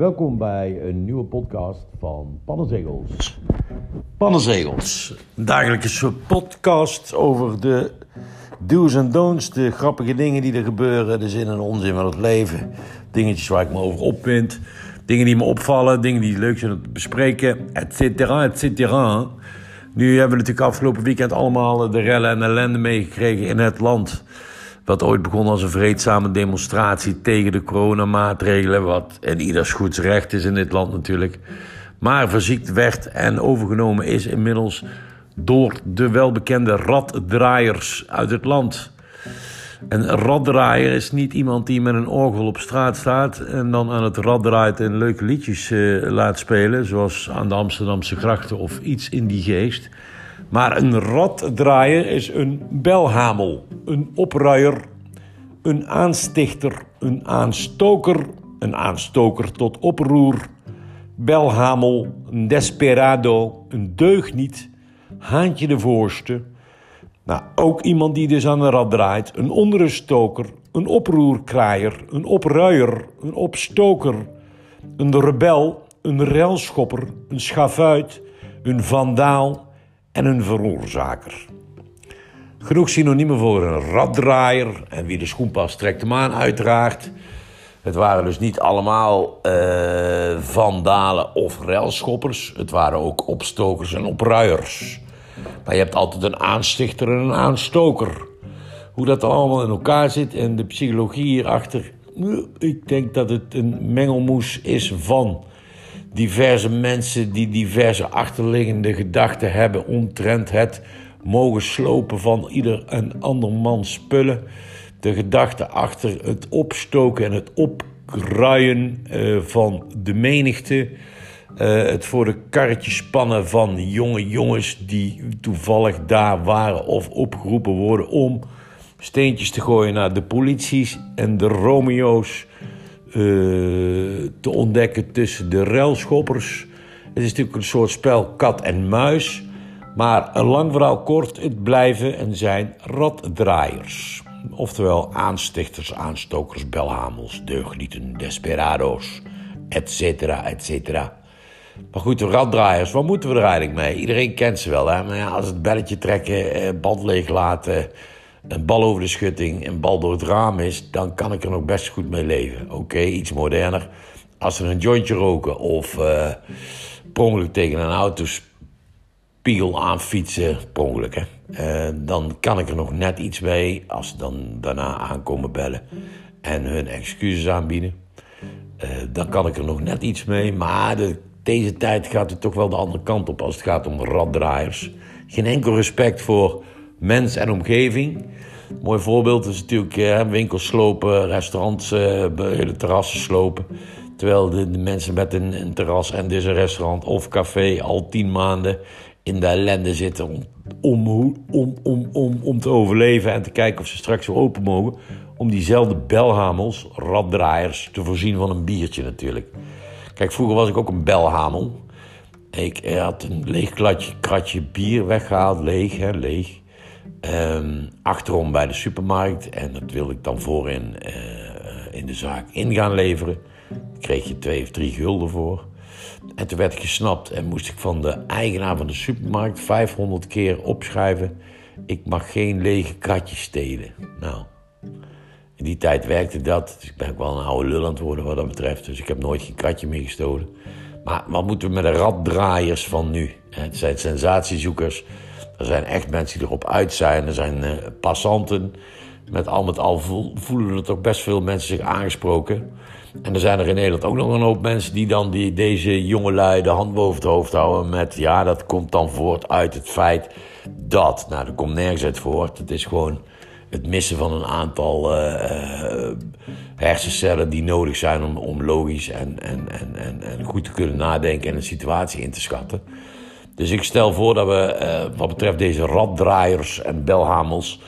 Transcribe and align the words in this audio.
Welkom 0.00 0.38
bij 0.38 0.82
een 0.82 1.04
nieuwe 1.04 1.24
podcast 1.24 1.86
van 1.98 2.40
Pannenzegels. 2.44 3.38
Pannenzegels, 4.16 5.14
een 5.36 5.44
dagelijkse 5.44 6.12
podcast 6.12 7.14
over 7.14 7.60
de 7.60 7.90
do's 8.58 8.94
en 8.94 9.10
don'ts, 9.10 9.50
de 9.50 9.70
grappige 9.70 10.14
dingen 10.14 10.42
die 10.42 10.52
er 10.52 10.64
gebeuren, 10.64 11.20
de 11.20 11.28
zin 11.28 11.48
en 11.48 11.58
onzin 11.58 11.94
van 11.94 12.04
het 12.04 12.16
leven, 12.16 12.70
dingetjes 13.10 13.48
waar 13.48 13.62
ik 13.62 13.72
me 13.72 13.78
over 13.78 14.00
opwind, 14.00 14.60
dingen 15.04 15.24
die 15.24 15.36
me 15.36 15.44
opvallen, 15.44 16.00
dingen 16.00 16.20
die 16.20 16.38
leuk 16.38 16.58
zijn 16.58 16.72
om 16.72 16.82
te 16.82 16.88
bespreken, 16.88 17.72
et 17.72 17.94
cetera, 17.94 18.44
et 18.44 18.58
cetera. 18.58 19.26
Nu 19.92 20.18
hebben 20.18 20.30
we 20.30 20.42
natuurlijk 20.42 20.66
afgelopen 20.66 21.02
weekend 21.02 21.32
allemaal 21.32 21.90
de 21.90 22.00
rellen 22.00 22.30
en 22.30 22.42
ellende 22.42 22.78
meegekregen 22.78 23.46
in 23.46 23.58
het 23.58 23.80
land. 23.80 24.24
Wat 24.90 25.02
ooit 25.02 25.22
begon 25.22 25.46
als 25.46 25.62
een 25.62 25.70
vreedzame 25.70 26.30
demonstratie 26.30 27.20
tegen 27.20 27.52
de 27.52 27.62
coronamaatregelen. 27.62 28.82
Wat 28.82 29.18
in 29.20 29.40
ieders 29.40 29.72
goeds 29.72 29.98
recht 29.98 30.32
is 30.32 30.44
in 30.44 30.54
dit 30.54 30.72
land 30.72 30.92
natuurlijk. 30.92 31.38
Maar 31.98 32.28
verziekt 32.28 32.72
werd 32.72 33.06
en 33.06 33.40
overgenomen 33.40 34.06
is 34.06 34.26
inmiddels 34.26 34.84
door 35.34 35.74
de 35.84 36.10
welbekende 36.10 36.76
raddraaiers 36.76 38.04
uit 38.08 38.30
het 38.30 38.44
land. 38.44 38.92
Een 39.88 40.06
raddraaier 40.06 40.92
is 40.92 41.12
niet 41.12 41.32
iemand 41.32 41.66
die 41.66 41.80
met 41.80 41.94
een 41.94 42.08
orgel 42.08 42.46
op 42.46 42.58
straat 42.58 42.96
staat 42.96 43.38
en 43.38 43.70
dan 43.70 43.90
aan 43.90 44.04
het 44.04 44.16
rad 44.16 44.42
draait 44.42 44.80
en 44.80 44.96
leuke 44.96 45.24
liedjes 45.24 45.70
uh, 45.70 46.10
laat 46.10 46.38
spelen, 46.38 46.84
zoals 46.84 47.30
aan 47.30 47.48
de 47.48 47.54
Amsterdamse 47.54 48.16
grachten 48.16 48.58
of 48.58 48.78
iets 48.78 49.08
in 49.08 49.26
die 49.26 49.42
geest. 49.42 49.88
Maar 50.48 50.76
een 50.76 51.00
raddraaier 51.00 52.06
is 52.06 52.28
een 52.28 52.62
belhamel, 52.70 53.66
een 53.84 54.10
opruier, 54.14 54.80
een 55.62 55.88
aanstichter, 55.88 56.82
een 56.98 57.28
aanstoker, 57.28 58.26
een 58.58 58.76
aanstoker 58.76 59.52
tot 59.52 59.78
oproer, 59.78 60.48
belhamel, 61.14 62.06
een 62.30 62.48
desperado, 62.48 63.66
een 63.68 63.96
deugniet, 63.96 64.70
haantje 65.18 65.66
de 65.66 65.78
voorste. 65.78 66.42
Nou, 67.24 67.42
ook 67.54 67.80
iemand 67.80 68.14
die 68.14 68.28
dus 68.28 68.46
aan 68.46 68.60
de 68.60 68.70
rad 68.70 68.90
draait, 68.90 69.32
een 69.36 69.50
onderstoker, 69.50 70.46
een 70.72 70.86
oproerkraaier, 70.86 72.04
een 72.10 72.24
opruier, 72.24 73.06
een 73.22 73.34
opstoker, 73.34 74.14
een 74.96 75.20
rebel, 75.20 75.82
een 76.02 76.24
relschopper, 76.24 77.08
een 77.28 77.40
schavuit, 77.40 78.22
een 78.62 78.82
vandaal 78.82 79.68
en 80.12 80.24
een 80.24 80.42
veroorzaker. 80.44 81.46
Genoeg 82.58 82.88
synoniemen 82.88 83.38
voor 83.38 83.62
een 83.62 83.80
raddraaier. 83.80 84.82
En 84.88 85.06
wie 85.06 85.18
de 85.18 85.26
schoen 85.26 85.50
past, 85.50 85.78
trekt 85.78 86.00
hem 86.00 86.12
aan, 86.12 86.32
uiteraard. 86.32 87.10
Het 87.80 87.94
waren 87.94 88.24
dus 88.24 88.38
niet 88.38 88.60
allemaal 88.60 89.38
uh, 89.42 90.38
vandalen 90.38 91.34
of 91.34 91.64
relschoppers. 91.64 92.52
Het 92.56 92.70
waren 92.70 92.98
ook 92.98 93.28
opstokers 93.28 93.94
en 93.94 94.04
opruiers. 94.04 95.00
Maar 95.64 95.74
je 95.74 95.80
hebt 95.80 95.94
altijd 95.94 96.22
een 96.22 96.40
aanstichter 96.40 97.08
en 97.08 97.18
een 97.18 97.32
aanstoker. 97.32 98.28
Hoe 98.92 99.06
dat 99.06 99.24
allemaal 99.24 99.62
in 99.62 99.70
elkaar 99.70 100.10
zit 100.10 100.34
en 100.34 100.56
de 100.56 100.64
psychologie 100.64 101.24
hierachter. 101.24 101.92
Ik 102.58 102.88
denk 102.88 103.14
dat 103.14 103.30
het 103.30 103.54
een 103.54 103.92
mengelmoes 103.92 104.60
is 104.60 104.92
van 104.96 105.44
diverse 106.12 106.70
mensen 106.70 107.32
die 107.32 107.48
diverse 107.48 108.08
achterliggende 108.08 108.94
gedachten 108.94 109.52
hebben 109.52 109.86
omtrent 109.86 110.50
het 110.50 110.82
mogen 111.22 111.62
slopen 111.62 112.20
van 112.20 112.48
ieder 112.50 112.84
en 112.86 113.12
ander 113.20 113.52
man 113.52 113.84
spullen. 113.84 114.42
De 115.00 115.14
gedachte 115.14 115.68
achter 115.68 116.24
het 116.24 116.48
opstoken 116.48 117.24
en 117.24 117.32
het 117.32 117.50
opruien 117.54 119.06
uh, 119.12 119.40
van 119.40 119.84
de 119.96 120.14
menigte. 120.14 120.88
Uh, 121.58 121.82
het 121.82 122.04
voor 122.04 122.24
de 122.24 122.36
karretjes 122.50 122.96
spannen 122.96 123.48
van 123.48 123.90
jonge 123.90 124.28
jongens 124.28 124.86
die 124.86 125.22
toevallig 125.40 125.98
daar 126.06 126.44
waren 126.44 126.86
of 126.86 127.08
opgeroepen 127.08 127.72
worden 127.72 128.08
om 128.08 128.40
steentjes 128.98 129.50
te 129.50 129.60
gooien 129.60 129.94
naar 129.94 130.12
de 130.12 130.22
polities 130.22 130.98
en 131.14 131.36
de 131.36 131.46
Romeo's 131.46 132.46
te 134.40 134.50
ontdekken 134.50 135.12
tussen 135.12 135.50
de 135.50 135.64
ruilschoppers. 135.64 136.66
Het 137.14 137.22
is 137.22 137.28
natuurlijk 137.28 137.56
een 137.56 137.62
soort 137.62 137.90
spel 137.90 138.26
kat 138.26 138.60
en 138.60 138.88
muis. 138.88 139.42
Maar 139.96 140.36
een 140.36 140.44
lang 140.44 140.72
verhaal 140.72 141.02
kort, 141.02 141.42
het 141.42 141.62
blijven 141.62 142.16
en 142.16 142.36
zijn 142.36 142.74
raddraaiers. 142.80 144.22
Oftewel 144.50 145.14
aanstichters, 145.14 145.94
aanstokers, 145.94 146.68
belhamels, 146.68 147.42
deugnieten, 147.44 148.16
desperado's, 148.16 149.22
et 149.68 149.90
cetera, 149.90 150.44
et 150.44 150.64
cetera. 150.64 151.18
Maar 151.92 152.02
goed, 152.02 152.18
de 152.18 152.26
raddraaiers, 152.26 152.92
wat 152.92 153.04
moeten 153.04 153.30
we 153.30 153.36
er 153.36 153.42
eigenlijk 153.42 153.74
mee? 153.74 153.94
Iedereen 153.94 154.34
kent 154.34 154.58
ze 154.58 154.70
wel, 154.70 154.86
hè? 154.86 155.04
Maar 155.04 155.16
ja, 155.16 155.28
als 155.28 155.46
het 155.46 155.62
belletje 155.62 155.98
trekken, 155.98 156.54
eh, 156.54 156.70
band 156.80 157.02
leeg 157.02 157.28
laten, 157.28 157.88
een 158.48 158.64
bal 158.64 158.82
over 158.82 159.00
de 159.00 159.06
schutting, 159.06 159.66
een 159.66 159.80
bal 159.80 159.98
door 159.98 160.12
het 160.12 160.22
raam 160.22 160.58
is, 160.58 160.90
dan 160.90 161.14
kan 161.14 161.32
ik 161.32 161.44
er 161.44 161.50
nog 161.50 161.64
best 161.64 161.88
goed 161.88 162.10
mee 162.10 162.24
leven. 162.24 162.70
Oké, 162.70 163.00
iets 163.00 163.32
moderner. 163.32 163.88
Als 164.38 164.56
ze 164.56 164.64
een 164.64 164.78
jointje 164.78 165.14
roken 165.14 165.58
of 165.58 165.98
uh, 165.98 166.30
tegen 167.52 167.80
een 167.80 167.90
autospiegel 167.90 169.82
aanfietsen, 169.82 170.58
per 170.72 170.82
ongeluk 170.82 171.14
hè, 171.14 171.22
uh, 171.88 171.94
dan 171.94 172.36
kan 172.40 172.58
ik 172.58 172.68
er 172.68 172.74
nog 172.74 172.92
net 172.92 173.18
iets 173.18 173.40
mee 173.40 173.84
als 173.86 174.08
ze 174.08 174.16
dan 174.16 174.56
daarna 174.60 174.96
aankomen 174.96 175.52
bellen 175.52 175.82
en 176.40 176.64
hun 176.64 176.86
excuses 176.86 177.48
aanbieden. 177.48 177.94
Uh, 178.84 178.88
dan 179.08 179.28
kan 179.28 179.46
ik 179.46 179.56
er 179.56 179.64
nog 179.64 179.80
net 179.80 180.02
iets 180.02 180.24
mee, 180.24 180.52
maar 180.52 180.96
de, 180.96 181.18
deze 181.42 181.72
tijd 181.72 182.06
gaat 182.06 182.30
het 182.30 182.40
toch 182.40 182.54
wel 182.54 182.68
de 182.68 182.76
andere 182.76 183.02
kant 183.02 183.28
op 183.28 183.42
als 183.42 183.54
het 183.54 183.64
gaat 183.64 183.86
om 183.86 184.04
raddraaiers. 184.04 184.90
Geen 185.26 185.46
enkel 185.46 185.74
respect 185.74 186.22
voor 186.22 186.64
mens 187.00 187.36
en 187.36 187.50
omgeving. 187.50 188.24
mooi 188.82 189.00
voorbeeld 189.00 189.46
is 189.46 189.60
natuurlijk 189.60 189.96
eh, 189.96 190.20
winkels 190.20 190.66
slopen, 190.66 191.26
restaurants, 191.26 191.92
eh, 191.92 192.26
hele 192.36 192.76
terrassen 192.76 193.20
slopen. 193.20 193.66
Terwijl 194.16 194.50
de, 194.50 194.78
mensen 194.78 195.14
met 195.14 195.34
een, 195.34 195.60
een, 195.60 195.74
terras 195.74 196.12
en 196.12 196.28
dus 196.28 196.44
een 196.44 196.54
restaurant 196.54 197.04
of 197.04 197.28
café 197.28 197.82
al 197.82 198.08
tien 198.08 198.32
maanden 198.32 198.78
in 199.22 199.40
de 199.40 199.46
ellende 199.46 199.94
zitten 199.94 200.24
om, 200.24 200.42
om, 200.80 201.08
om, 201.50 201.74
om, 201.82 202.08
om, 202.12 202.40
om 202.42 202.60
te 202.60 202.68
overleven 202.68 203.32
en 203.32 203.42
te 203.42 203.50
kijken 203.50 203.80
of 203.80 203.86
ze 203.86 203.96
straks 203.96 204.26
weer 204.26 204.36
open 204.36 204.62
mogen. 204.62 204.94
Om 205.36 205.50
diezelfde 205.50 205.96
belhamels, 205.96 206.88
raddraaiers, 206.94 207.88
te 207.92 208.04
voorzien 208.04 208.36
van 208.36 208.50
een 208.50 208.64
biertje 208.64 209.02
natuurlijk. 209.02 209.46
Kijk, 210.14 210.32
vroeger 210.32 210.56
was 210.56 210.68
ik 210.68 210.76
ook 210.76 210.88
een 210.88 211.04
belhamel. 211.04 211.80
Ik 212.50 212.94
had 212.98 213.22
een 213.22 213.42
leeg 213.44 213.72
kratje 214.20 214.62
bier 214.62 215.06
weggehaald, 215.06 215.60
leeg, 215.60 215.96
hè, 215.96 216.10
leeg. 216.10 216.60
Um, 217.20 217.88
achterom 218.02 218.52
bij 218.52 218.66
de 218.66 218.72
supermarkt. 218.72 219.48
En 219.48 219.72
dat 219.72 219.92
wilde 219.92 220.12
ik 220.12 220.24
dan 220.24 220.40
voorin 220.40 220.96
uh, 221.06 221.12
in 221.90 222.06
de 222.06 222.14
zaak 222.14 222.50
in 222.50 222.74
gaan 222.74 222.94
leveren. 222.94 223.38
Daar 223.68 224.00
kreeg 224.00 224.28
je 224.28 224.38
twee 224.38 224.62
of 224.62 224.70
drie 224.70 224.92
gulden 224.92 225.28
voor. 225.28 225.64
En 226.34 226.46
toen 226.46 226.58
werd 226.58 226.72
ik 226.72 226.80
gesnapt 226.80 227.30
en 227.30 227.44
moest 227.44 227.68
ik 227.68 227.78
van 227.78 228.02
de 228.02 228.10
eigenaar 228.26 228.76
van 228.76 228.86
de 228.86 228.92
supermarkt 228.92 229.60
500 229.60 230.26
keer 230.26 230.62
opschrijven: 230.62 231.38
Ik 231.86 232.06
mag 232.06 232.32
geen 232.32 232.62
lege 232.62 232.94
kratjes 232.94 233.42
stelen. 233.42 233.94
Nou, 234.20 234.44
in 235.54 235.64
die 235.64 235.76
tijd 235.76 236.06
werkte 236.06 236.40
dat. 236.40 236.76
Dus 236.80 236.90
ik 236.90 236.96
ben 236.96 237.10
ook 237.10 237.18
wel 237.18 237.38
een 237.38 237.44
oude 237.44 237.68
lul 237.68 237.84
aan 237.84 237.90
het 237.90 237.98
worden 237.98 238.24
wat 238.24 238.36
dat 238.36 238.48
betreft. 238.48 238.84
Dus 238.84 239.00
ik 239.00 239.08
heb 239.08 239.18
nooit 239.18 239.42
geen 239.42 239.54
kratje 239.54 239.86
meer 239.86 240.02
gestolen. 240.02 240.48
Maar 241.04 241.24
wat 241.26 241.46
moeten 241.46 241.68
we 241.68 241.74
met 241.74 241.84
de 241.84 241.90
raddraaiers 241.90 242.86
van 242.86 243.10
nu? 243.10 243.30
Het 243.50 243.76
zijn 243.76 243.98
sensatiezoekers. 243.98 245.04
Er 245.60 245.66
zijn 245.66 245.84
echt 245.84 246.10
mensen 246.10 246.38
die 246.38 246.46
erop 246.46 246.66
uit 246.66 246.92
zijn. 246.92 247.26
Er 247.26 247.34
zijn 247.34 247.64
uh, 247.64 247.70
passanten. 248.00 248.74
Met 249.30 249.48
al 249.48 249.64
met 249.64 249.78
al 249.78 249.98
voelen 250.34 250.76
er 250.76 250.82
toch 250.82 251.00
best 251.00 251.20
veel 251.20 251.40
mensen 251.40 251.76
zich 251.76 251.86
aangesproken. 251.86 252.70
En 253.22 253.34
er 253.34 253.40
zijn 253.40 253.58
er 253.58 253.68
in 253.68 253.74
Nederland 253.74 254.04
ook 254.04 254.14
nog 254.14 254.34
een 254.34 254.40
hoop 254.40 254.62
mensen 254.62 254.94
die 254.94 255.06
dan 255.06 255.30
die, 255.30 255.52
deze 255.52 256.06
jongelui 256.06 256.62
de 256.62 256.68
hand 256.68 256.94
boven 256.94 257.14
het 257.14 257.24
hoofd 257.24 257.52
houden 257.52 257.90
met... 257.90 258.14
ja, 258.14 258.44
dat 258.44 258.66
komt 258.66 258.92
dan 258.92 259.10
voort 259.10 259.48
uit 259.48 259.74
het 259.74 259.88
feit 259.88 260.30
dat... 260.70 261.26
Nou, 261.28 261.44
dat 261.44 261.54
komt 261.54 261.74
nergens 261.74 262.04
uit 262.04 262.18
voort. 262.18 262.58
Het 262.58 262.70
is 262.70 262.84
gewoon 262.84 263.20
het 263.70 263.86
missen 263.86 264.16
van 264.16 264.32
een 264.32 264.44
aantal 264.44 265.16
uh, 265.16 265.22
uh, 265.22 266.10
hersencellen 266.76 267.50
die 267.50 267.62
nodig 267.62 267.96
zijn 267.96 268.22
om, 268.22 268.36
om 268.36 268.64
logisch 268.64 269.10
en, 269.10 269.38
en, 269.38 269.68
en, 269.68 270.22
en 270.22 270.44
goed 270.44 270.64
te 270.64 270.72
kunnen 270.72 270.96
nadenken 270.96 271.50
en 271.50 271.56
een 271.56 271.62
situatie 271.62 272.22
in 272.22 272.30
te 272.30 272.40
schatten. 272.40 272.82
Dus 273.60 273.70
ik 273.70 273.82
stel 273.82 274.12
voor 274.12 274.34
dat 274.34 274.46
we, 274.46 274.78
uh, 274.82 275.18
wat 275.18 275.28
betreft 275.28 275.58
deze 275.58 275.86
raddraaiers 275.86 276.82
en 276.82 277.04
belhamels, 277.04 277.80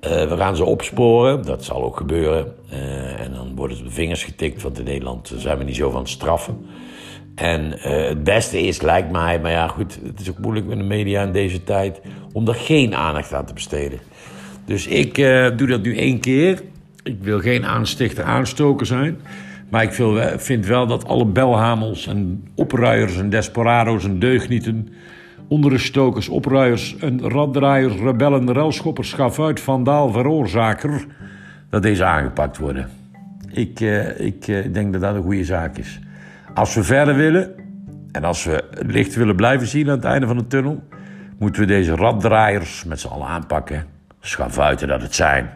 uh, 0.00 0.10
we 0.10 0.36
gaan 0.36 0.56
ze 0.56 0.64
opsporen. 0.64 1.42
Dat 1.42 1.64
zal 1.64 1.82
ook 1.82 1.96
gebeuren. 1.96 2.54
Uh, 2.72 3.20
en 3.20 3.32
dan 3.32 3.56
worden 3.56 3.84
de 3.84 3.90
vingers 3.90 4.24
getikt, 4.24 4.62
want 4.62 4.78
in 4.78 4.84
Nederland 4.84 5.32
zijn 5.36 5.58
we 5.58 5.64
niet 5.64 5.76
zo 5.76 5.90
van 5.90 6.06
straffen. 6.06 6.66
En 7.34 7.72
het 7.78 8.24
beste 8.24 8.60
is, 8.60 8.80
lijkt 8.80 9.10
mij, 9.10 9.40
maar 9.40 9.50
ja 9.50 9.68
goed, 9.68 9.98
het 10.04 10.20
is 10.20 10.30
ook 10.30 10.38
moeilijk 10.38 10.66
met 10.66 10.78
de 10.78 10.84
media 10.84 11.22
in 11.22 11.32
deze 11.32 11.64
tijd, 11.64 12.00
om 12.32 12.48
er 12.48 12.54
geen 12.54 12.94
aandacht 12.94 13.34
aan 13.34 13.46
te 13.46 13.54
besteden. 13.54 13.98
Dus 14.64 14.86
ik 14.86 15.14
doe 15.56 15.66
dat 15.66 15.82
nu 15.82 15.96
één 15.96 16.20
keer. 16.20 16.62
Ik 17.02 17.16
wil 17.20 17.40
geen 17.40 17.66
aanstichter 17.66 18.24
aanstoker 18.24 18.86
zijn. 18.86 19.20
Maar 19.70 19.82
ik 19.82 19.92
vind 20.36 20.66
wel 20.66 20.86
dat 20.86 21.06
alle 21.06 21.26
belhamels 21.26 22.06
en 22.06 22.48
opruiers 22.54 23.16
en 23.16 23.30
desperado's 23.30 24.04
en 24.04 24.18
deugnieten... 24.18 24.88
onderstokers, 25.48 26.28
opruiers 26.28 26.96
en 26.96 27.28
raddraaiers, 27.28 27.94
rebellen, 27.94 28.52
relschoppers, 28.52 29.08
schafuit, 29.08 29.60
vandaal, 29.60 30.12
veroorzaker... 30.12 31.06
dat 31.70 31.82
deze 31.82 32.04
aangepakt 32.04 32.58
worden. 32.58 32.88
Ik, 33.52 33.80
uh, 33.80 34.20
ik 34.20 34.46
uh, 34.46 34.72
denk 34.72 34.92
dat 34.92 35.02
dat 35.02 35.14
een 35.14 35.22
goede 35.22 35.44
zaak 35.44 35.78
is. 35.78 36.00
Als 36.54 36.74
we 36.74 36.84
verder 36.84 37.16
willen 37.16 37.54
en 38.12 38.24
als 38.24 38.44
we 38.44 38.64
het 38.70 38.92
licht 38.92 39.14
willen 39.14 39.36
blijven 39.36 39.66
zien 39.66 39.88
aan 39.88 39.96
het 39.96 40.04
einde 40.04 40.26
van 40.26 40.36
de 40.36 40.46
tunnel... 40.46 40.82
moeten 41.38 41.60
we 41.60 41.66
deze 41.66 41.94
raddraaiers 41.94 42.84
met 42.84 43.00
z'n 43.00 43.08
allen 43.08 43.26
aanpakken. 43.26 43.84
Schafuiten 44.20 44.88
dat 44.88 45.02
het 45.02 45.14
zijn. 45.14 45.50